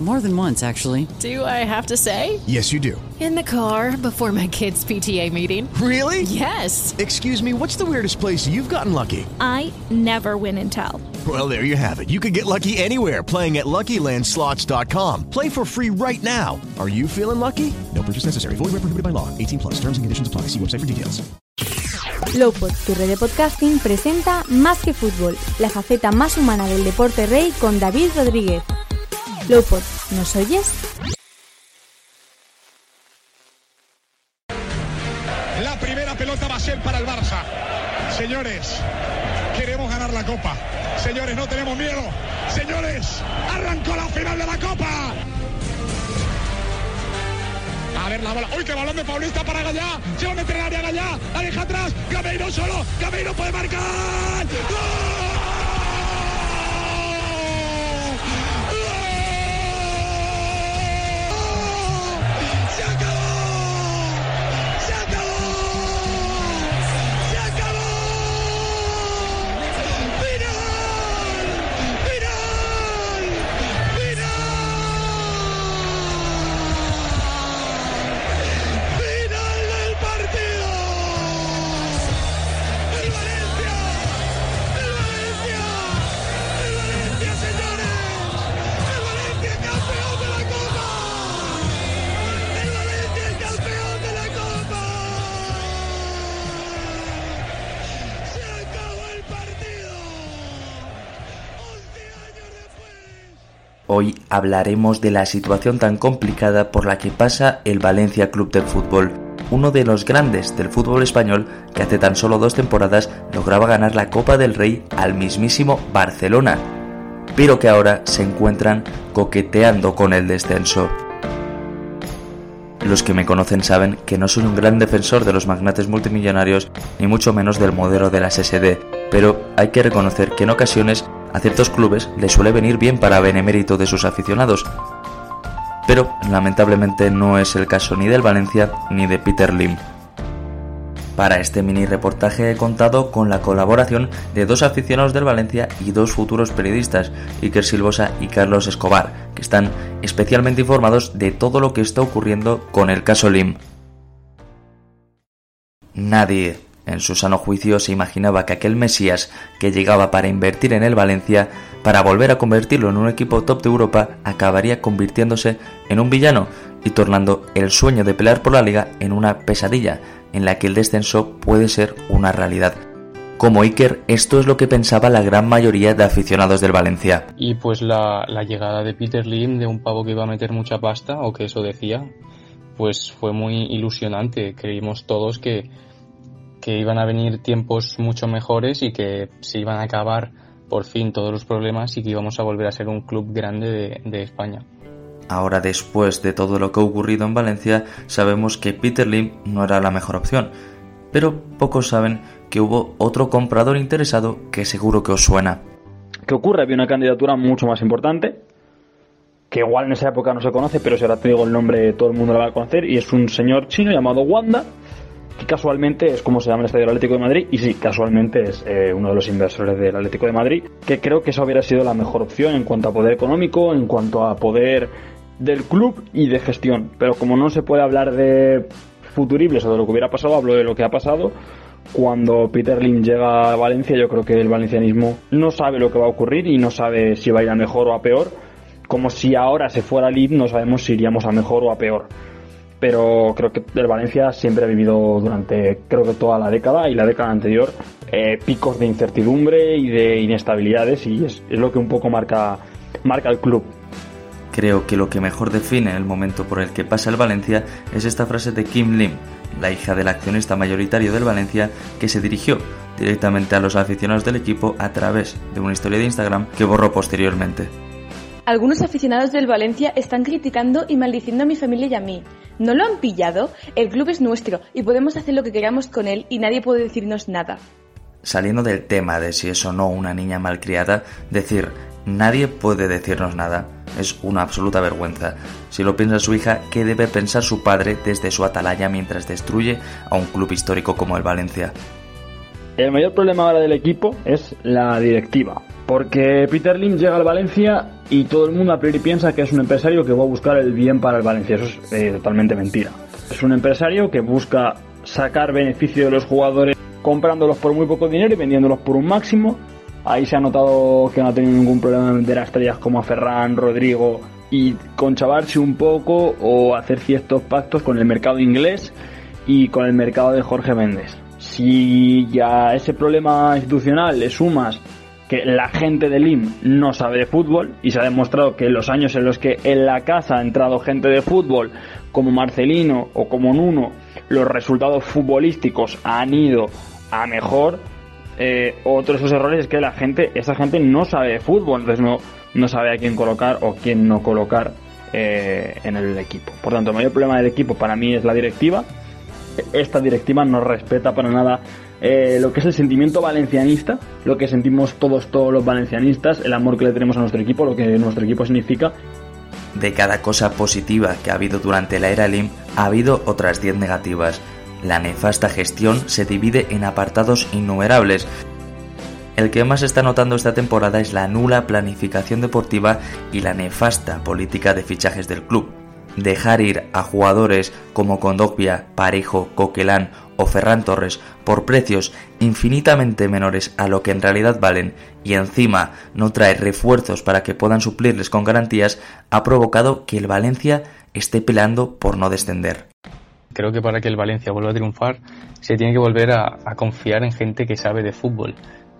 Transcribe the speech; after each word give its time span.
More 0.00 0.20
than 0.20 0.36
once, 0.36 0.62
actually. 0.62 1.08
Do 1.18 1.44
I 1.44 1.64
have 1.66 1.86
to 1.86 1.96
say? 1.96 2.38
Yes, 2.46 2.72
you 2.72 2.78
do. 2.78 3.00
In 3.18 3.34
the 3.34 3.42
car 3.42 3.96
before 3.96 4.30
my 4.30 4.46
kids' 4.46 4.84
PTA 4.84 5.32
meeting. 5.32 5.68
Really? 5.74 6.22
Yes. 6.22 6.94
Excuse 6.98 7.42
me, 7.42 7.52
what's 7.52 7.74
the 7.74 7.84
weirdest 7.84 8.20
place 8.20 8.46
you've 8.46 8.68
gotten 8.68 8.92
lucky? 8.92 9.26
I 9.40 9.72
never 9.90 10.36
win 10.36 10.56
and 10.58 10.70
tell. 10.70 11.00
Well, 11.26 11.48
there 11.48 11.64
you 11.64 11.74
have 11.74 11.98
it. 11.98 12.10
You 12.10 12.20
can 12.20 12.32
get 12.32 12.46
lucky 12.46 12.78
anywhere 12.78 13.24
playing 13.24 13.58
at 13.58 13.66
LuckyLandSlots.com. 13.66 15.30
Play 15.30 15.48
for 15.48 15.64
free 15.64 15.90
right 15.90 16.22
now. 16.22 16.60
Are 16.78 16.88
you 16.88 17.08
feeling 17.08 17.40
lucky? 17.40 17.74
No 17.92 18.04
purchase 18.04 18.26
necessary. 18.26 18.54
Void 18.54 18.66
where 18.70 18.82
prohibited 18.82 19.02
by 19.02 19.10
law. 19.10 19.36
18 19.36 19.58
plus. 19.58 19.74
Terms 19.80 19.98
and 19.98 20.04
conditions 20.04 20.28
apply. 20.28 20.42
See 20.42 20.60
website 20.60 20.78
for 20.80 20.86
details. 20.86 21.28
Lowpod, 22.34 22.72
tu 22.86 22.94
red 22.94 23.08
de 23.08 23.16
podcasting, 23.16 23.78
presenta 23.78 24.44
Más 24.48 24.80
que 24.80 24.92
Fútbol, 24.92 25.36
la 25.58 25.70
faceta 25.70 26.12
más 26.12 26.36
humana 26.36 26.66
del 26.66 26.84
deporte 26.84 27.26
rey 27.26 27.52
con 27.58 27.80
David 27.80 28.10
Rodríguez. 28.14 28.62
Lowpod, 29.48 29.80
¿nos 30.10 30.36
oyes? 30.36 30.72
La 35.62 35.78
primera 35.80 36.14
pelota 36.14 36.48
va 36.48 36.56
a 36.56 36.60
ser 36.60 36.80
para 36.82 36.98
el 36.98 37.06
Barça. 37.06 37.42
Señores, 38.16 38.76
queremos 39.56 39.90
ganar 39.90 40.12
la 40.12 40.24
Copa. 40.24 40.56
Señores, 41.02 41.36
no 41.36 41.46
tenemos 41.46 41.76
miedo. 41.76 42.02
Señores, 42.54 43.06
arrancó 43.50 43.96
la 43.96 44.06
final 44.06 44.38
de 44.38 44.46
la 44.46 44.58
Copa. 44.58 45.14
A 48.04 48.08
ver 48.08 48.22
la 48.22 48.32
bola. 48.32 48.48
¡Uy, 48.56 48.64
qué 48.64 48.74
balón 48.74 48.96
de 48.96 49.04
Paulista 49.04 49.44
para 49.44 49.62
Gallá! 49.62 50.00
Se 50.18 50.26
va 50.26 50.32
a 50.32 50.34
meter 50.36 50.56
el 50.56 50.62
área 50.62 50.82
Gallá. 50.82 51.18
La 51.34 51.40
deja 51.40 51.62
atrás. 51.62 51.92
Gameiro 52.10 52.50
solo. 52.50 52.84
Gameiro 53.00 53.34
puede 53.34 53.52
marcar. 53.52 54.46
¡Gol! 54.68 55.17
Hoy 103.90 104.14
hablaremos 104.28 105.00
de 105.00 105.10
la 105.10 105.24
situación 105.24 105.78
tan 105.78 105.96
complicada 105.96 106.70
por 106.70 106.84
la 106.84 106.98
que 106.98 107.10
pasa 107.10 107.62
el 107.64 107.78
Valencia 107.78 108.30
Club 108.30 108.52
de 108.52 108.60
Fútbol, 108.60 109.12
uno 109.50 109.70
de 109.70 109.82
los 109.86 110.04
grandes 110.04 110.54
del 110.58 110.68
fútbol 110.68 111.02
español 111.02 111.46
que 111.74 111.84
hace 111.84 111.98
tan 111.98 112.14
solo 112.14 112.38
dos 112.38 112.54
temporadas 112.54 113.08
lograba 113.32 113.66
ganar 113.66 113.94
la 113.94 114.10
Copa 114.10 114.36
del 114.36 114.54
Rey 114.54 114.84
al 114.94 115.14
mismísimo 115.14 115.80
Barcelona, 115.90 116.58
pero 117.34 117.58
que 117.58 117.70
ahora 117.70 118.02
se 118.04 118.24
encuentran 118.24 118.84
coqueteando 119.14 119.94
con 119.94 120.12
el 120.12 120.28
descenso. 120.28 120.90
Los 122.84 123.02
que 123.02 123.14
me 123.14 123.24
conocen 123.24 123.64
saben 123.64 123.98
que 124.04 124.18
no 124.18 124.28
soy 124.28 124.44
un 124.44 124.54
gran 124.54 124.78
defensor 124.78 125.24
de 125.24 125.32
los 125.32 125.46
magnates 125.46 125.88
multimillonarios, 125.88 126.70
ni 126.98 127.06
mucho 127.06 127.32
menos 127.32 127.58
del 127.58 127.72
modelo 127.72 128.10
de 128.10 128.20
las 128.20 128.34
SD, 128.34 128.78
pero 129.10 129.40
hay 129.56 129.68
que 129.68 129.82
reconocer 129.82 130.32
que 130.32 130.44
en 130.44 130.50
ocasiones 130.50 131.06
a 131.32 131.40
ciertos 131.40 131.70
clubes 131.70 132.08
les 132.18 132.32
suele 132.32 132.52
venir 132.52 132.78
bien 132.78 132.98
para 132.98 133.20
benemérito 133.20 133.76
de 133.76 133.86
sus 133.86 134.04
aficionados. 134.04 134.64
Pero 135.86 136.10
lamentablemente 136.30 137.10
no 137.10 137.38
es 137.38 137.56
el 137.56 137.66
caso 137.66 137.96
ni 137.96 138.08
del 138.08 138.22
Valencia 138.22 138.72
ni 138.90 139.06
de 139.06 139.18
Peter 139.18 139.52
Lim. 139.52 139.76
Para 141.18 141.40
este 141.40 141.64
mini 141.64 141.84
reportaje 141.84 142.52
he 142.52 142.56
contado 142.56 143.10
con 143.10 143.28
la 143.28 143.40
colaboración 143.40 144.08
de 144.34 144.46
dos 144.46 144.62
aficionados 144.62 145.12
del 145.12 145.24
Valencia 145.24 145.66
y 145.84 145.90
dos 145.90 146.12
futuros 146.12 146.52
periodistas, 146.52 147.10
Iker 147.42 147.64
Silvosa 147.64 148.12
y 148.20 148.28
Carlos 148.28 148.68
Escobar, 148.68 149.12
que 149.34 149.42
están 149.42 149.72
especialmente 150.00 150.60
informados 150.60 151.18
de 151.18 151.32
todo 151.32 151.58
lo 151.58 151.72
que 151.72 151.80
está 151.80 152.02
ocurriendo 152.02 152.68
con 152.70 152.88
el 152.88 153.02
caso 153.02 153.30
Lim. 153.30 153.56
Nadie, 155.92 156.60
en 156.88 157.00
su 157.00 157.14
sano 157.14 157.38
juicio, 157.38 157.78
se 157.78 157.92
imaginaba 157.92 158.46
que 158.46 158.54
aquel 158.54 158.76
Mesías 158.76 159.30
que 159.60 159.70
llegaba 159.70 160.10
para 160.10 160.28
invertir 160.28 160.72
en 160.72 160.82
el 160.82 160.94
Valencia, 160.94 161.48
para 161.82 162.02
volver 162.02 162.30
a 162.30 162.38
convertirlo 162.38 162.90
en 162.90 162.96
un 162.96 163.08
equipo 163.08 163.44
top 163.44 163.62
de 163.62 163.68
Europa, 163.68 164.10
acabaría 164.24 164.80
convirtiéndose 164.80 165.58
en 165.88 166.00
un 166.00 166.10
villano 166.10 166.48
y 166.84 166.90
tornando 166.90 167.46
el 167.54 167.70
sueño 167.70 168.04
de 168.04 168.14
pelear 168.14 168.42
por 168.42 168.52
la 168.52 168.62
liga 168.62 168.88
en 169.00 169.12
una 169.12 169.40
pesadilla, 169.40 170.00
en 170.32 170.44
la 170.44 170.58
que 170.58 170.66
el 170.66 170.74
descenso 170.74 171.38
puede 171.40 171.68
ser 171.68 171.94
una 172.08 172.32
realidad. 172.32 172.74
Como 173.38 173.62
Iker, 173.62 174.00
esto 174.08 174.40
es 174.40 174.46
lo 174.46 174.56
que 174.56 174.66
pensaba 174.66 175.10
la 175.10 175.22
gran 175.22 175.48
mayoría 175.48 175.94
de 175.94 176.02
aficionados 176.02 176.60
del 176.60 176.72
Valencia. 176.72 177.28
Y 177.36 177.54
pues 177.54 177.82
la, 177.82 178.26
llegada 178.46 178.82
de 178.82 178.94
Peter 178.94 179.24
Lim, 179.24 179.60
de 179.60 179.66
un 179.66 179.78
pavo 179.78 180.04
que 180.04 180.10
iba 180.10 180.24
a 180.24 180.26
meter 180.26 180.50
mucha 180.50 180.78
pasta, 180.80 181.20
o 181.20 181.32
que 181.32 181.44
eso 181.44 181.62
decía, 181.62 182.04
pues 182.76 183.12
fue 183.12 183.32
muy 183.32 183.66
ilusionante. 183.66 184.56
Creímos 184.56 185.04
todos 185.04 185.38
que, 185.38 185.70
que 186.68 186.78
iban 186.78 186.98
a 186.98 187.06
venir 187.06 187.38
tiempos 187.38 187.98
mucho 187.98 188.28
mejores 188.28 188.82
y 188.82 188.92
que 188.92 189.30
se 189.40 189.58
iban 189.58 189.78
a 189.78 189.84
acabar 189.84 190.32
por 190.68 190.84
fin 190.84 191.14
todos 191.14 191.32
los 191.32 191.46
problemas 191.46 191.96
y 191.96 192.02
que 192.02 192.10
íbamos 192.10 192.38
a 192.38 192.42
volver 192.42 192.66
a 192.66 192.72
ser 192.72 192.88
un 192.88 193.00
club 193.00 193.32
grande 193.32 193.70
de, 193.70 194.02
de 194.04 194.22
España. 194.22 194.66
Ahora, 195.30 195.60
después 195.60 196.20
de 196.20 196.34
todo 196.34 196.58
lo 196.58 196.70
que 196.70 196.80
ha 196.80 196.82
ocurrido 196.82 197.24
en 197.24 197.32
Valencia, 197.32 197.86
sabemos 198.06 198.58
que 198.58 198.74
Peter 198.74 199.06
Lim 199.06 199.32
no 199.46 199.64
era 199.64 199.80
la 199.80 199.90
mejor 199.90 200.16
opción. 200.16 200.50
Pero 201.10 201.40
pocos 201.58 201.88
saben 201.88 202.20
que 202.50 202.60
hubo 202.60 202.94
otro 202.98 203.30
comprador 203.30 203.78
interesado 203.78 204.36
que 204.52 204.66
seguro 204.66 205.02
que 205.02 205.12
os 205.12 205.24
suena. 205.24 205.62
¿Qué 206.26 206.34
ocurre? 206.34 206.64
Había 206.64 206.74
una 206.74 206.86
candidatura 206.86 207.34
mucho 207.34 207.66
más 207.66 207.80
importante, 207.80 208.42
que 209.48 209.60
igual 209.60 209.86
en 209.86 209.92
esa 209.92 210.10
época 210.10 210.34
no 210.34 210.42
se 210.42 210.52
conoce, 210.52 210.80
pero 210.80 210.98
si 210.98 211.04
ahora 211.04 211.16
te 211.16 211.28
digo 211.28 211.44
el 211.44 211.52
nombre 211.52 211.94
todo 211.94 212.10
el 212.10 212.14
mundo 212.18 212.34
lo 212.34 212.40
va 212.40 212.48
a 212.48 212.52
conocer, 212.52 212.84
y 212.84 212.98
es 212.98 213.10
un 213.14 213.30
señor 213.30 213.68
chino 213.68 213.90
llamado 213.90 214.20
Wanda, 214.20 214.64
que 215.36 215.46
casualmente 215.46 216.06
es 216.06 216.22
como 216.22 216.40
se 216.40 216.50
llama 216.50 216.60
el 216.60 216.66
Estadio 216.66 216.86
del 216.86 216.96
Atlético 216.96 217.14
de 217.14 217.20
Madrid, 217.20 217.46
y 217.50 217.58
sí, 217.58 217.74
casualmente 217.74 218.42
es 218.42 218.64
eh, 218.66 218.92
uno 218.94 219.08
de 219.10 219.14
los 219.14 219.28
inversores 219.28 219.78
del 219.78 219.96
Atlético 219.96 220.26
de 220.26 220.32
Madrid, 220.32 220.64
que 220.86 221.00
creo 221.00 221.22
que 221.22 221.30
esa 221.30 221.44
hubiera 221.44 221.62
sido 221.62 221.84
la 221.84 221.94
mejor 221.94 222.22
opción 222.22 222.54
en 222.54 222.64
cuanto 222.64 222.88
a 222.88 222.92
poder 222.92 223.12
económico, 223.12 223.72
en 223.72 223.86
cuanto 223.86 224.24
a 224.24 224.36
poder 224.36 224.88
del 225.38 225.64
club 225.64 226.02
y 226.12 226.28
de 226.28 226.40
gestión. 226.40 226.90
Pero 226.98 227.14
como 227.14 227.36
no 227.36 227.50
se 227.50 227.62
puede 227.62 227.82
hablar 227.82 228.12
de 228.12 228.66
futuribles 229.14 229.64
o 229.64 229.72
de 229.72 229.78
lo 229.78 229.84
que 229.84 229.92
hubiera 229.92 230.10
pasado, 230.10 230.34
hablo 230.34 230.54
de 230.54 230.64
lo 230.64 230.74
que 230.74 230.84
ha 230.84 230.90
pasado. 230.90 231.32
Cuando 231.92 232.50
Peter 232.52 232.82
Lim 232.82 233.02
llega 233.02 233.52
a 233.52 233.56
Valencia, 233.56 233.96
yo 233.96 234.08
creo 234.08 234.22
que 234.22 234.34
el 234.34 234.48
valencianismo 234.48 235.18
no 235.30 235.50
sabe 235.50 235.78
lo 235.78 235.90
que 235.90 235.98
va 235.98 236.04
a 236.04 236.10
ocurrir 236.10 236.46
y 236.46 236.58
no 236.58 236.70
sabe 236.70 237.16
si 237.16 237.30
va 237.30 237.40
a 237.40 237.42
ir 237.44 237.50
a 237.50 237.54
mejor 237.54 237.88
o 237.88 237.94
a 237.94 238.02
peor. 238.02 238.28
Como 238.86 239.10
si 239.10 239.34
ahora 239.34 239.68
se 239.68 239.82
fuera 239.82 240.10
Lim, 240.10 240.36
no 240.36 240.48
sabemos 240.48 240.84
si 240.84 240.94
iríamos 240.94 241.24
a 241.24 241.30
mejor 241.30 241.64
o 241.64 241.72
a 241.72 241.78
peor. 241.78 242.08
Pero 242.80 243.34
creo 243.36 243.52
que 243.52 243.62
el 243.74 243.86
Valencia 243.86 244.32
siempre 244.32 244.64
ha 244.64 244.68
vivido 244.68 245.20
durante, 245.20 245.80
creo 245.88 246.04
que 246.04 246.14
toda 246.14 246.38
la 246.38 246.50
década 246.50 246.88
y 246.88 246.94
la 246.94 247.06
década 247.06 247.30
anterior, 247.30 247.72
eh, 248.12 248.38
picos 248.44 248.78
de 248.78 248.86
incertidumbre 248.86 249.76
y 249.76 249.88
de 249.88 250.20
inestabilidades 250.20 251.06
y 251.06 251.24
es, 251.24 251.42
es 251.50 251.58
lo 251.58 251.72
que 251.72 251.78
un 251.78 251.88
poco 251.88 252.08
marca, 252.08 252.58
marca 253.02 253.30
el 253.30 253.38
club. 253.38 253.64
Creo 254.52 254.86
que 254.86 254.96
lo 254.96 255.08
que 255.08 255.20
mejor 255.20 255.50
define 255.50 255.96
el 255.96 256.04
momento 256.04 256.44
por 256.44 256.60
el 256.60 256.70
que 256.70 256.84
pasa 256.84 257.10
el 257.10 257.16
Valencia 257.16 257.64
es 257.94 258.04
esta 258.04 258.26
frase 258.26 258.52
de 258.52 258.64
Kim 258.64 258.96
Lim, 258.96 259.12
la 259.60 259.70
hija 259.70 259.94
del 259.94 260.08
accionista 260.08 260.56
mayoritario 260.56 261.12
del 261.12 261.24
Valencia, 261.24 261.70
que 262.00 262.08
se 262.08 262.20
dirigió 262.20 262.58
directamente 262.98 263.54
a 263.54 263.60
los 263.60 263.76
aficionados 263.76 264.24
del 264.24 264.36
equipo 264.36 264.74
a 264.78 264.92
través 264.92 265.36
de 265.54 265.60
una 265.60 265.72
historia 265.72 265.98
de 265.98 266.06
Instagram 266.06 266.46
que 266.56 266.64
borró 266.64 266.92
posteriormente. 266.92 267.68
Algunos 268.48 268.80
aficionados 268.80 269.30
del 269.30 269.46
Valencia 269.46 269.92
están 269.94 270.24
criticando 270.24 270.86
y 270.88 270.96
maldiciendo 270.96 271.42
a 271.42 271.46
mi 271.46 271.54
familia 271.54 271.86
y 271.88 271.94
a 271.94 272.00
mí. 272.00 272.22
¿No 272.58 272.72
lo 272.72 272.82
han 272.82 272.98
pillado? 272.98 273.50
El 273.76 273.90
club 273.90 274.08
es 274.08 274.22
nuestro 274.22 274.62
y 274.72 274.84
podemos 274.84 275.18
hacer 275.18 275.34
lo 275.34 275.42
que 275.42 275.52
queramos 275.52 275.86
con 275.86 276.08
él 276.08 276.24
y 276.30 276.38
nadie 276.38 276.62
puede 276.62 276.82
decirnos 276.82 277.28
nada. 277.28 277.58
Saliendo 278.22 278.62
del 278.62 278.86
tema 278.86 279.20
de 279.20 279.34
si 279.34 279.50
es 279.50 279.62
o 279.66 279.74
no 279.74 279.88
una 279.90 280.14
niña 280.14 280.38
malcriada, 280.38 281.04
decir 281.30 281.68
nadie 282.06 282.48
puede 282.48 282.88
decirnos 282.88 283.36
nada. 283.36 283.68
Es 284.00 284.18
una 284.22 284.40
absoluta 284.40 284.80
vergüenza. 284.80 285.36
Si 285.68 285.84
lo 285.84 285.94
piensa 285.94 286.18
su 286.18 286.32
hija, 286.32 286.62
¿qué 286.70 286.86
debe 286.86 287.06
pensar 287.06 287.42
su 287.42 287.62
padre 287.62 287.98
desde 288.02 288.30
su 288.30 288.46
atalaya 288.46 288.88
mientras 288.88 289.28
destruye 289.28 289.78
a 290.08 290.16
un 290.16 290.24
club 290.24 290.50
histórico 290.52 290.96
como 290.96 291.18
el 291.18 291.22
Valencia? 291.22 291.74
El 292.78 292.92
mayor 292.92 293.12
problema 293.12 293.42
ahora 293.42 293.58
del 293.58 293.72
equipo 293.72 294.16
es 294.24 294.56
la 294.62 294.98
directiva. 295.00 295.67
Porque 295.88 296.46
Peter 296.50 296.78
Lim 296.78 296.98
llega 296.98 297.16
al 297.16 297.24
Valencia 297.24 297.86
y 298.10 298.24
todo 298.24 298.44
el 298.44 298.54
mundo 298.54 298.74
a 298.74 298.78
priori 298.78 298.98
piensa 298.98 299.34
que 299.34 299.40
es 299.40 299.52
un 299.54 299.60
empresario 299.60 300.04
que 300.04 300.12
va 300.12 300.22
a 300.22 300.26
buscar 300.26 300.58
el 300.58 300.74
bien 300.74 301.00
para 301.00 301.16
el 301.16 301.22
Valencia. 301.24 301.56
Eso 301.56 301.64
es 301.64 301.92
eh, 301.94 302.12
totalmente 302.12 302.54
mentira. 302.54 302.90
Es 303.30 303.42
un 303.42 303.54
empresario 303.54 304.10
que 304.10 304.20
busca 304.20 304.74
sacar 305.04 305.50
beneficio 305.54 306.04
de 306.04 306.10
los 306.10 306.26
jugadores 306.26 306.76
comprándolos 307.00 307.56
por 307.56 307.72
muy 307.72 307.86
poco 307.86 308.06
dinero 308.06 308.34
y 308.34 308.36
vendiéndolos 308.36 308.80
por 308.80 308.96
un 308.96 309.06
máximo. 309.06 309.58
Ahí 310.04 310.26
se 310.26 310.36
ha 310.36 310.40
notado 310.40 311.10
que 311.14 311.22
no 311.22 311.28
ha 311.28 311.32
tenido 311.32 311.54
ningún 311.54 311.80
problema 311.80 312.10
en 312.10 312.16
vender 312.16 312.36
estrellas 312.36 312.76
como 312.76 312.98
a 312.98 313.02
Ferran, 313.02 313.56
Rodrigo 313.56 314.20
y 314.50 314.74
conchavarse 314.94 315.58
un 315.58 315.74
poco 315.74 316.36
o 316.42 316.76
hacer 316.76 317.00
ciertos 317.00 317.40
pactos 317.44 317.82
con 317.82 317.96
el 317.96 318.04
mercado 318.04 318.38
inglés 318.38 318.92
y 319.46 319.68
con 319.68 319.86
el 319.86 319.94
mercado 319.94 320.32
de 320.32 320.42
Jorge 320.42 320.74
Méndez. 320.74 321.16
Si 321.38 322.26
ya 322.26 322.74
ese 322.74 322.92
problema 322.92 323.54
institucional 323.56 324.20
le 324.20 324.28
sumas 324.28 324.78
que 325.28 325.44
la 325.44 325.68
gente 325.68 326.08
del 326.08 326.26
IM 326.26 326.54
no 326.62 326.92
sabe 326.92 327.18
de 327.18 327.26
fútbol 327.26 327.74
y 327.82 327.90
se 327.90 328.00
ha 328.00 328.04
demostrado 328.04 328.56
que 328.56 328.66
en 328.66 328.72
los 328.72 328.88
años 328.88 329.14
en 329.14 329.24
los 329.24 329.38
que 329.38 329.58
en 329.62 329.84
la 329.84 330.00
casa 330.00 330.36
ha 330.36 330.40
entrado 330.40 330.78
gente 330.78 331.08
de 331.08 331.20
fútbol 331.20 331.70
como 332.12 332.30
Marcelino 332.30 333.08
o 333.12 333.28
como 333.28 333.52
Nuno, 333.52 333.92
los 334.30 334.46
resultados 334.46 335.04
futbolísticos 335.04 335.98
han 336.02 336.32
ido 336.32 336.66
a 337.10 337.26
mejor. 337.26 337.78
Eh, 338.38 338.76
otro 338.84 339.14
de 339.14 339.18
esos 339.18 339.32
errores 339.32 339.60
es 339.60 339.68
que 339.68 339.80
la 339.80 339.92
gente, 339.92 340.30
esa 340.34 340.54
gente 340.54 340.80
no 340.80 341.04
sabe 341.04 341.32
de 341.32 341.40
fútbol, 341.40 341.80
entonces 341.80 342.04
no, 342.04 342.18
no 342.54 342.68
sabe 342.68 342.94
a 342.94 342.96
quién 342.96 343.14
colocar 343.14 343.58
o 343.60 343.74
quién 343.74 344.08
no 344.08 344.22
colocar 344.22 344.72
eh, 345.12 345.74
en 345.84 345.96
el 345.96 346.16
equipo. 346.18 346.52
Por 346.62 346.72
tanto, 346.72 346.90
el 346.90 346.96
mayor 346.96 347.12
problema 347.12 347.36
del 347.36 347.46
equipo 347.46 347.74
para 347.74 347.96
mí 347.96 348.14
es 348.14 348.24
la 348.24 348.32
directiva. 348.32 348.84
Esta 349.72 350.00
directiva 350.00 350.44
no 350.44 350.60
respeta 350.60 351.14
para 351.14 351.30
nada 351.30 351.60
eh, 352.00 352.38
lo 352.40 352.52
que 352.52 352.60
es 352.60 352.66
el 352.66 352.72
sentimiento 352.72 353.20
valencianista, 353.20 353.98
lo 354.24 354.36
que 354.36 354.46
sentimos 354.46 354.94
todos, 354.94 355.28
todos 355.28 355.52
los 355.52 355.64
valencianistas, 355.64 356.40
el 356.44 356.52
amor 356.52 356.78
que 356.78 356.84
le 356.84 356.92
tenemos 356.92 357.16
a 357.16 357.20
nuestro 357.20 357.40
equipo, 357.40 357.64
lo 357.64 357.74
que 357.74 357.86
nuestro 357.98 358.24
equipo 358.24 358.44
significa. 358.44 358.92
De 359.74 359.92
cada 359.92 360.22
cosa 360.22 360.52
positiva 360.52 361.16
que 361.22 361.30
ha 361.30 361.34
habido 361.34 361.58
durante 361.58 361.98
la 361.98 362.10
era 362.10 362.28
LIM, 362.28 362.50
ha 362.76 362.86
habido 362.86 363.22
otras 363.26 363.60
10 363.60 363.76
negativas. 363.76 364.40
La 364.82 365.00
nefasta 365.00 365.48
gestión 365.48 366.08
se 366.08 366.24
divide 366.24 366.66
en 366.70 366.84
apartados 366.84 367.48
innumerables. 367.52 368.26
El 369.36 369.50
que 369.50 369.64
más 369.64 369.82
está 369.82 370.02
notando 370.02 370.36
esta 370.36 370.54
temporada 370.54 371.00
es 371.00 371.12
la 371.12 371.28
nula 371.28 371.66
planificación 371.66 372.40
deportiva 372.40 373.00
y 373.32 373.40
la 373.40 373.54
nefasta 373.54 374.22
política 374.24 374.74
de 374.74 374.82
fichajes 374.82 375.28
del 375.28 375.42
club. 375.42 375.70
Dejar 376.16 376.60
ir 376.60 376.84
a 376.92 377.02
jugadores 377.02 377.72
como 377.92 378.18
Condogbia, 378.18 378.86
Parejo, 378.96 379.50
Coquelán 379.54 380.10
o 380.38 380.46
Ferran 380.46 380.84
Torres 380.84 381.20
por 381.44 381.66
precios 381.66 382.14
infinitamente 382.38 383.28
menores 383.28 383.74
a 383.76 383.88
lo 383.88 384.02
que 384.02 384.12
en 384.12 384.22
realidad 384.22 384.58
valen 384.60 384.94
y 385.24 385.34
encima 385.34 385.92
no 386.14 386.30
traer 386.30 386.60
refuerzos 386.60 387.22
para 387.22 387.42
que 387.42 387.54
puedan 387.54 387.80
suplirles 387.80 388.30
con 388.30 388.44
garantías 388.44 389.02
ha 389.30 389.42
provocado 389.42 390.06
que 390.06 390.16
el 390.16 390.28
Valencia 390.28 390.84
esté 391.12 391.40
peleando 391.42 391.96
por 391.96 392.16
no 392.16 392.30
descender. 392.30 392.86
Creo 393.52 393.72
que 393.72 393.82
para 393.82 394.00
que 394.00 394.08
el 394.08 394.16
Valencia 394.16 394.52
vuelva 394.52 394.70
a 394.70 394.74
triunfar 394.74 395.18
se 395.60 395.76
tiene 395.76 395.92
que 395.92 395.98
volver 395.98 396.30
a, 396.30 396.58
a 396.64 396.74
confiar 396.76 397.24
en 397.24 397.32
gente 397.32 397.66
que 397.66 397.76
sabe 397.76 398.02
de 398.02 398.12
fútbol. 398.12 398.54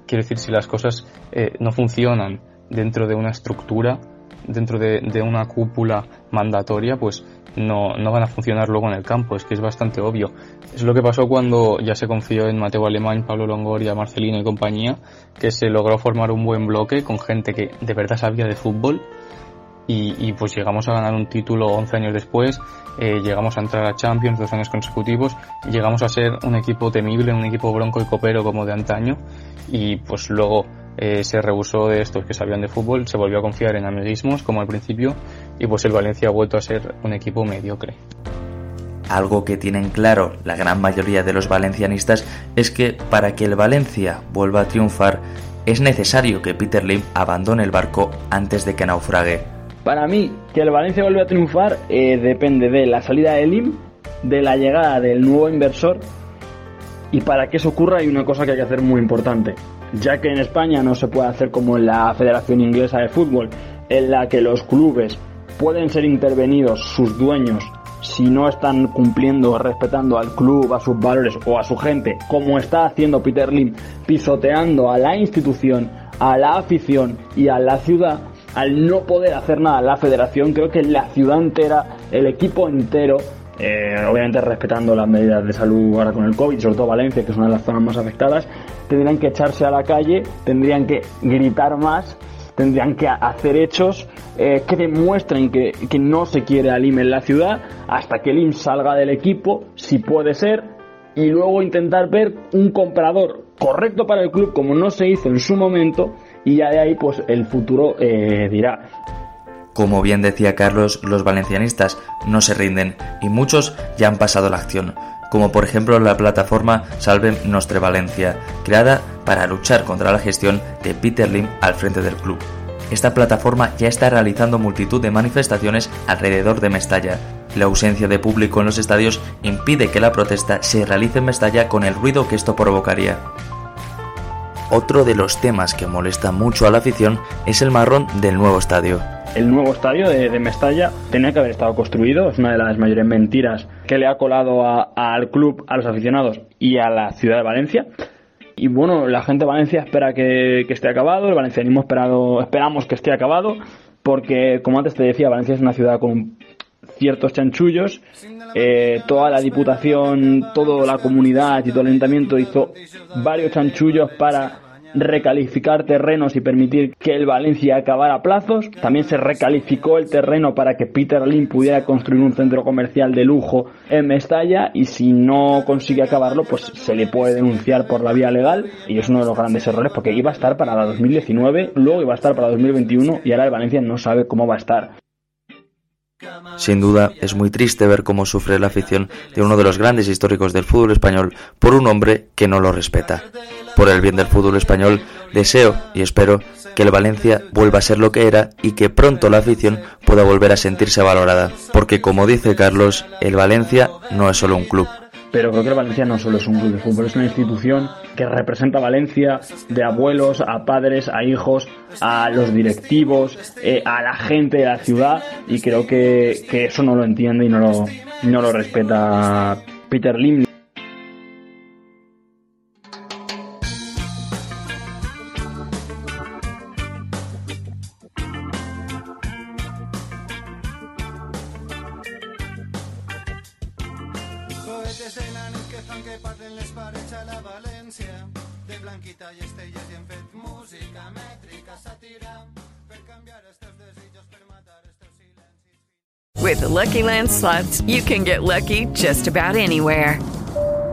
Quiero 0.07 0.23
decir, 0.23 0.39
si 0.39 0.51
las 0.51 0.67
cosas 0.67 1.07
eh, 1.31 1.53
no 1.61 1.71
funcionan 1.71 2.41
dentro 2.71 3.07
de 3.07 3.15
una 3.15 3.31
estructura, 3.31 4.01
dentro 4.47 4.79
de, 4.79 5.01
de 5.01 5.23
una 5.23 5.45
cúpula 5.47 6.07
mandatoria, 6.31 6.97
pues 6.97 7.25
no, 7.59 7.97
no, 7.97 8.13
van 8.13 8.23
a 8.23 8.27
funcionar 8.27 8.69
luego 8.69 8.89
en 8.89 8.95
el 8.95 9.03
campo, 9.03 9.37
es 9.37 9.45
que 9.45 9.55
es 9.55 9.61
bastante 9.61 10.01
obvio. 10.01 10.33
Es 10.75 10.83
lo 10.83 10.95
que 10.95 11.03
pasó 11.03 11.27
cuando 11.29 11.79
ya 11.81 11.95
se 11.95 12.07
confió 12.07 12.49
en 12.49 12.59
Mateo 12.59 12.87
Alemán, 12.87 13.25
Pablo 13.27 13.47
Longoria, 13.47 13.95
Marcelino 13.95 14.39
y 14.39 14.45
compañía, 14.45 14.97
que 15.39 15.51
se 15.51 15.69
logró 15.69 15.99
formar 15.99 16.31
un 16.31 16.45
buen 16.45 16.67
bloque 16.67 17.03
con 17.03 17.19
gente 17.19 17.53
que 17.53 17.71
de 17.81 17.95
verdad 17.95 18.17
sabía 18.17 18.47
de 18.47 18.55
fútbol 18.55 19.03
y, 19.89 20.29
y 20.29 20.33
pues 20.35 20.55
llegamos 20.55 20.87
a 20.89 20.93
ganar 20.93 21.15
un 21.15 21.27
título 21.27 21.67
11 21.67 21.97
años 21.97 22.13
después, 22.13 22.61
eh, 23.01 23.21
llegamos 23.23 23.57
a 23.57 23.63
entrar 23.63 23.87
a 23.87 23.97
Champions 23.97 24.39
dos 24.39 24.53
años 24.53 24.69
consecutivos, 24.69 25.37
llegamos 25.71 26.03
a 26.03 26.09
ser 26.09 26.33
un 26.45 26.55
equipo 26.55 26.91
temible, 26.91 27.33
un 27.33 27.45
equipo 27.47 27.73
bronco 27.73 28.01
y 28.01 28.05
copero 28.05 28.45
como 28.45 28.67
de 28.67 28.73
antaño 28.73 29.17
y 29.73 29.97
pues 29.97 30.29
luego 30.31 30.67
eh, 30.99 31.25
se 31.25 31.41
rehusó 31.41 31.89
de 31.89 32.03
estos 32.03 32.25
que 32.25 32.35
sabían 32.35 32.61
de 32.61 32.69
fútbol, 32.69 33.07
se 33.07 33.17
volvió 33.17 33.39
a 33.39 33.43
confiar 33.43 33.77
en 33.77 33.87
amiguismos 33.87 34.43
como 34.43 34.61
al 34.61 34.67
principio 34.67 35.15
y 35.59 35.67
pues 35.67 35.85
el 35.85 35.93
Valencia 35.93 36.29
ha 36.29 36.33
vuelto 36.33 36.57
a 36.57 36.61
ser 36.61 36.95
un 37.03 37.13
equipo 37.13 37.45
mediocre. 37.45 37.95
Algo 39.09 39.45
que 39.45 39.57
tienen 39.57 39.89
claro 39.89 40.35
la 40.45 40.57
gran 40.57 40.81
mayoría 40.81 41.23
de 41.23 41.33
los 41.33 41.49
valencianistas 41.49 42.27
es 42.57 42.71
que 42.71 42.97
para 43.11 43.35
que 43.35 43.47
el 43.47 43.57
Valencia 43.57 44.21
vuelva 44.33 44.63
a 44.63 44.69
triunfar 44.69 45.21
es 45.65 45.81
necesario 45.81 46.43
que 46.43 46.55
Peter 46.55 46.85
Lim 46.85 47.03
abandone 47.15 47.63
el 47.63 47.71
barco 47.71 48.11
antes 48.31 48.65
de 48.65 48.75
que 48.75 48.87
naufrague. 48.87 49.41
Para 49.85 50.07
mí, 50.07 50.31
que 50.53 50.61
el 50.61 50.71
Valencia 50.71 51.03
vuelva 51.03 51.23
a 51.23 51.27
triunfar 51.27 51.79
eh, 51.89 52.19
depende 52.19 52.69
de 52.69 52.87
la 52.87 53.01
salida 53.01 53.35
de 53.35 53.47
Lim, 53.47 53.73
de 54.23 54.43
la 54.43 54.57
llegada 54.57 55.01
del 55.01 55.21
nuevo 55.23 55.49
inversor 55.49 56.01
y 57.11 57.21
para 57.21 57.49
que 57.49 57.57
eso 57.57 57.71
ocurra 57.71 57.99
hay 57.99 58.09
una 58.09 58.25
cosa 58.25 58.45
que 58.45 58.53
hay 58.53 58.57
que 58.59 58.65
hacer 58.65 58.83
muy 58.83 59.01
importante, 59.01 59.55
ya 59.95 60.21
que 60.21 60.29
en 60.29 60.39
España 60.39 60.83
no 60.83 60.95
se 60.95 61.09
puede 61.09 61.29
hacer 61.29 61.51
como 61.51 61.79
en 61.79 61.87
la 61.87 62.13
Federación 62.15 62.61
Inglesa 62.61 62.99
de 62.99 63.09
Fútbol, 63.09 63.49
en 63.89 64.11
la 64.11 64.29
que 64.29 64.43
los 64.43 64.63
clubes 64.65 65.19
pueden 65.59 65.91
ser 65.91 66.05
intervenidos 66.05 66.81
sus 66.81 67.19
dueños 67.19 67.65
si 68.01 68.25
no 68.25 68.49
están 68.49 68.87
cumpliendo, 68.89 69.59
respetando 69.59 70.19
al 70.19 70.35
club, 70.35 70.73
a 70.75 70.81
sus 70.81 70.99
valores 70.99 71.37
o 71.45 71.59
a 71.59 71.65
su 71.65 71.77
gente, 71.77 72.17
como 72.29 72.59
está 72.59 72.87
haciendo 72.87 73.23
Peter 73.23 73.53
Lim, 73.53 73.75
pisoteando 74.07 74.91
a 74.91 74.99
la 74.99 75.17
institución, 75.17 75.91
a 76.19 76.39
la 76.39 76.59
afición 76.59 77.19
y 77.37 77.49
a 77.49 77.59
la 77.59 77.79
ciudad, 77.79 78.21
al 78.55 78.87
no 78.87 79.01
poder 79.01 79.35
hacer 79.35 79.61
nada. 79.61 79.83
La 79.83 79.97
federación, 79.97 80.53
creo 80.53 80.71
que 80.71 80.83
la 80.83 81.09
ciudad 81.09 81.39
entera, 81.39 81.87
el 82.11 82.27
equipo 82.27 82.69
entero, 82.69 83.19
eh, 83.59 83.97
obviamente 84.09 84.41
respetando 84.41 84.95
las 84.95 85.09
medidas 85.09 85.45
de 85.45 85.53
salud 85.53 85.99
ahora 85.99 86.13
con 86.13 86.25
el 86.25 86.37
COVID, 86.37 86.59
sobre 86.59 86.77
todo 86.77 86.87
Valencia, 86.87 87.25
que 87.25 87.33
es 87.33 87.37
una 87.37 87.47
de 87.47 87.53
las 87.53 87.63
zonas 87.63 87.83
más 87.83 87.97
afectadas, 87.97 88.47
tendrían 88.89 89.19
que 89.19 89.29
echarse 89.29 89.65
a 89.65 89.71
la 89.71 89.83
calle, 89.83 90.23
tendrían 90.45 90.87
que 90.87 91.03
gritar 91.23 91.77
más, 91.77 92.17
tendrían 92.59 92.97
que 92.97 93.07
hacer 93.07 93.57
hechos 93.57 94.09
eh, 94.37 94.65
que 94.67 94.75
demuestren 94.75 95.51
que, 95.51 95.71
que, 95.89 95.99
no 95.99 96.27
se 96.27 96.43
quiere 96.43 96.71
al 96.71 96.85
IM 96.85 96.99
en 96.99 97.11
la 97.11 97.21
ciudad 97.21 97.63
hasta 97.87 98.19
que 98.19 98.31
el 98.31 98.39
IM 98.39 98.53
salga 98.53 98.97
del 98.97 99.11
equipo, 99.11 99.65
si 99.77 99.99
puede 99.99 100.35
ser, 100.35 100.65
y 101.15 101.27
luego 101.27 101.63
intentar 101.63 102.11
ver 102.11 102.35
un 102.53 102.73
comprador 102.73 103.45
correcto 103.61 104.07
para 104.07 104.23
el 104.23 104.33
club 104.33 104.53
como 104.53 104.75
no 104.75 104.91
se 104.91 105.09
hizo 105.09 105.29
en 105.29 105.39
su 105.39 105.55
momento 105.55 106.17
y 106.45 106.57
ya 106.57 106.71
de 106.71 106.81
ahí 106.81 106.95
pues 106.97 107.23
el 107.29 107.47
futuro 107.47 107.95
eh, 108.01 108.49
dirá. 108.51 108.89
Como 109.73 110.03
bien 110.03 110.21
decía 110.21 110.57
Carlos, 110.57 111.01
los 111.05 111.23
valencianistas 111.23 111.97
no 112.27 112.41
se 112.41 112.55
rinden 112.55 112.97
y 113.23 113.29
muchos 113.29 113.77
ya 113.97 114.09
han 114.09 114.19
pasado 114.19 114.51
la 114.51 114.57
acción, 114.57 114.97
como 115.31 115.53
por 115.53 115.65
ejemplo 115.65 115.99
la 116.01 116.17
plataforma 116.17 116.85
Salve 116.99 117.41
Nostre 117.45 117.79
Valencia, 117.79 118.39
creada 118.65 119.01
para 119.25 119.47
luchar 119.47 119.85
contra 119.85 120.13
la 120.13 120.19
gestión 120.19 120.61
de 120.83 120.95
Peter 120.95 121.31
Lim 121.31 121.49
al 121.61 121.75
frente 121.75 122.03
del 122.03 122.17
club. 122.17 122.39
Esta 122.91 123.13
plataforma 123.13 123.73
ya 123.77 123.89
está 123.89 124.09
realizando 124.09 124.59
multitud 124.59 125.01
de 125.01 125.11
manifestaciones 125.11 125.91
alrededor 126.07 126.61
de 126.61 126.71
Mestalla. 126.71 127.19
La 127.55 127.67
ausencia 127.67 128.09
de 128.09 128.19
público 128.19 128.61
en 128.61 128.67
los 128.67 128.79
estadios 128.79 129.21
impide 129.43 129.91
que 129.91 130.01
la 130.01 130.13
protesta 130.13 130.63
se 130.63 130.87
realice 130.87 131.19
en 131.19 131.27
Mestalla 131.27 131.69
con 131.69 131.85
el 131.85 131.95
ruido 131.95 132.29
que 132.29 132.37
esto 132.37 132.57
provocaría. 132.57 133.19
Otro 134.71 135.05
de 135.05 135.15
los 135.15 135.41
temas 135.41 135.75
que 135.75 135.87
molesta 135.87 136.31
mucho 136.31 136.67
a 136.67 136.71
la 136.71 136.79
afición 136.79 137.21
es 137.47 137.63
el 137.63 137.71
marrón 137.71 138.07
del 138.21 138.37
nuevo 138.37 138.59
estadio. 138.59 139.01
El 139.35 139.51
nuevo 139.51 139.73
estadio 139.73 140.09
de, 140.09 140.39
Mestalla 140.41 140.91
tenía 141.11 141.33
que 141.33 141.39
haber 141.39 141.51
estado 141.53 141.75
construido, 141.75 142.29
es 142.31 142.39
una 142.39 142.53
de 142.53 142.59
las 142.59 142.77
mayores 142.79 143.05
mentiras 143.05 143.69
que 143.87 143.99
le 143.99 144.07
ha 144.07 144.17
colado 144.17 144.63
al 144.97 145.31
club, 145.31 145.65
a 145.69 145.77
los 145.77 145.87
aficionados 145.87 146.41
y 146.59 146.79
a 146.79 146.91
la 146.91 147.13
ciudad 147.13 147.37
de 147.37 147.43
Valencia. 147.43 147.87
Y 148.57 148.69
bueno, 148.69 149.07
la 149.07 149.23
gente 149.23 149.45
de 149.45 149.49
Valencia 149.49 149.81
espera 149.81 150.13
que, 150.13 150.65
que 150.67 150.75
esté 150.75 150.89
acabado, 150.89 151.29
el 151.29 151.35
valencianismo 151.35 151.81
esperado, 151.81 152.41
esperamos 152.41 152.87
que 152.87 152.97
esté 152.97 153.13
acabado, 153.13 153.57
porque 154.03 154.61
como 154.63 154.79
antes 154.79 154.95
te 154.95 155.05
decía, 155.05 155.29
Valencia 155.29 155.55
es 155.55 155.61
una 155.61 155.73
ciudad 155.73 156.01
con 156.01 156.37
ciertos 156.99 157.33
chanchullos. 157.33 158.01
Eh, 158.55 159.03
toda 159.07 159.31
la 159.31 159.41
diputación, 159.41 160.47
toda 160.55 160.87
la 160.87 160.99
comunidad 160.99 161.65
y 161.65 161.71
todo 161.71 161.83
el 161.83 161.89
ayuntamiento 161.89 162.39
hizo 162.39 162.73
varios 163.23 163.53
chanchullos 163.53 164.11
para 164.19 164.68
recalificar 164.95 165.85
terrenos 165.85 166.37
y 166.37 166.41
permitir 166.41 166.95
que 166.99 167.15
el 167.15 167.27
Valencia 167.27 167.77
acabara 167.77 168.23
plazos. 168.23 168.71
También 168.81 169.05
se 169.05 169.17
recalificó 169.17 169.99
el 169.99 170.11
terreno 170.11 170.55
para 170.55 170.77
que 170.77 170.87
Peter 170.87 171.27
Lim 171.27 171.49
pudiera 171.49 171.85
construir 171.85 172.23
un 172.23 172.33
centro 172.33 172.65
comercial 172.65 173.13
de 173.13 173.25
lujo 173.25 173.67
en 173.91 174.07
Mestalla 174.07 174.71
y 174.75 174.85
si 174.85 175.13
no 175.13 175.65
consigue 175.67 176.03
acabarlo, 176.03 176.45
pues 176.45 176.63
se 176.63 176.95
le 176.95 177.07
puede 177.07 177.35
denunciar 177.35 177.87
por 177.87 178.03
la 178.03 178.13
vía 178.13 178.31
legal 178.31 178.67
y 178.87 178.99
es 178.99 179.09
uno 179.09 179.21
de 179.21 179.27
los 179.27 179.37
grandes 179.37 179.67
errores 179.67 179.93
porque 179.95 180.13
iba 180.13 180.31
a 180.31 180.35
estar 180.35 180.57
para 180.57 180.75
la 180.75 180.87
2019, 180.87 181.73
luego 181.75 182.03
iba 182.03 182.13
a 182.13 182.17
estar 182.17 182.35
para 182.35 182.49
2021 182.49 183.21
y 183.25 183.33
ahora 183.33 183.45
el 183.45 183.51
Valencia 183.51 183.81
no 183.81 183.99
sabe 183.99 184.27
cómo 184.27 184.47
va 184.47 184.55
a 184.55 184.59
estar. 184.59 184.91
Sin 186.57 186.81
duda, 186.81 187.13
es 187.21 187.35
muy 187.35 187.51
triste 187.51 187.87
ver 187.87 188.03
cómo 188.03 188.27
sufre 188.27 188.59
la 188.59 188.67
afición 188.67 189.09
de 189.35 189.43
uno 189.43 189.57
de 189.57 189.63
los 189.63 189.79
grandes 189.79 190.09
históricos 190.09 190.53
del 190.53 190.65
fútbol 190.65 190.91
español 190.91 191.35
por 191.61 191.75
un 191.75 191.87
hombre 191.87 192.29
que 192.35 192.49
no 192.49 192.59
lo 192.59 192.73
respeta. 192.73 193.23
Por 193.79 193.89
el 193.89 194.01
bien 194.01 194.17
del 194.17 194.27
fútbol 194.27 194.57
español, 194.57 195.01
deseo 195.33 195.77
y 195.95 196.03
espero 196.03 196.41
que 196.75 196.83
el 196.83 196.91
Valencia 196.91 197.43
vuelva 197.53 197.79
a 197.79 197.83
ser 197.83 198.01
lo 198.01 198.11
que 198.11 198.27
era 198.27 198.51
y 198.61 198.73
que 198.73 198.91
pronto 198.91 199.31
la 199.31 199.39
afición 199.39 199.79
pueda 200.05 200.25
volver 200.25 200.51
a 200.51 200.57
sentirse 200.57 201.01
valorada. 201.01 201.53
Porque 201.73 202.01
como 202.01 202.27
dice 202.27 202.57
Carlos, 202.57 203.07
el 203.21 203.37
Valencia 203.37 203.89
no 204.11 204.29
es 204.31 204.37
solo 204.37 204.57
un 204.57 204.65
club, 204.65 204.89
pero 205.31 205.53
creo 205.53 205.63
que 205.63 205.69
el 205.69 205.75
Valencia 205.77 206.05
no 206.05 206.19
solo 206.19 206.39
es 206.39 206.49
un 206.49 206.59
club 206.59 206.73
de 206.73 206.79
fútbol, 206.79 207.07
es 207.07 207.15
una 207.15 207.27
institución 207.27 207.89
que 208.17 208.27
representa 208.27 208.79
a 208.79 208.81
Valencia 208.81 209.39
de 209.69 209.85
abuelos 209.85 210.41
a 210.41 210.65
padres, 210.65 211.09
a 211.09 211.23
hijos, 211.23 211.69
a 212.01 212.31
los 212.31 212.53
directivos, 212.53 213.39
eh, 213.63 213.81
a 213.85 214.03
la 214.03 214.15
gente 214.15 214.57
de 214.57 214.65
la 214.65 214.79
ciudad 214.79 215.23
y 215.47 215.61
creo 215.61 215.87
que, 215.87 216.45
que 216.51 216.65
eso 216.65 216.83
no 216.83 216.97
lo 216.97 217.05
entiende 217.05 217.45
y 217.45 217.49
no 217.49 217.61
lo, 217.61 217.85
no 218.25 218.43
lo 218.43 218.51
respeta 218.51 219.57
Peter 219.89 220.17
Lim. 220.17 220.48
Cohetes 234.69 235.15
de 235.15 235.23
que 235.71 235.81
fan 235.89 236.03
que 236.05 236.19
parlen 236.21 236.57
les 236.57 236.71
parets 236.77 237.13
a 237.17 237.23
la 237.25 237.39
València. 237.41 238.17
De 238.69 238.77
blanquita 238.83 239.31
i 239.33 239.41
i 239.89 239.97
hem 239.97 240.05
fet 240.11 240.35
música 240.37 241.07
mètrica, 241.15 241.77
sàtira, 241.81 242.35
per 242.91 242.99
canviar 243.09 243.41
desitjos, 243.79 244.27
per 244.29 244.43
matar 244.45 244.83
silencis. 245.17 245.81
With 246.45 246.61
the 246.61 246.69
Lucky 246.69 247.03
Land 247.03 247.31
slots, 247.31 247.81
you 247.87 248.03
can 248.03 248.25
get 248.25 248.45
lucky 248.45 248.85
just 248.93 249.27
about 249.27 249.57
anywhere. 249.57 250.21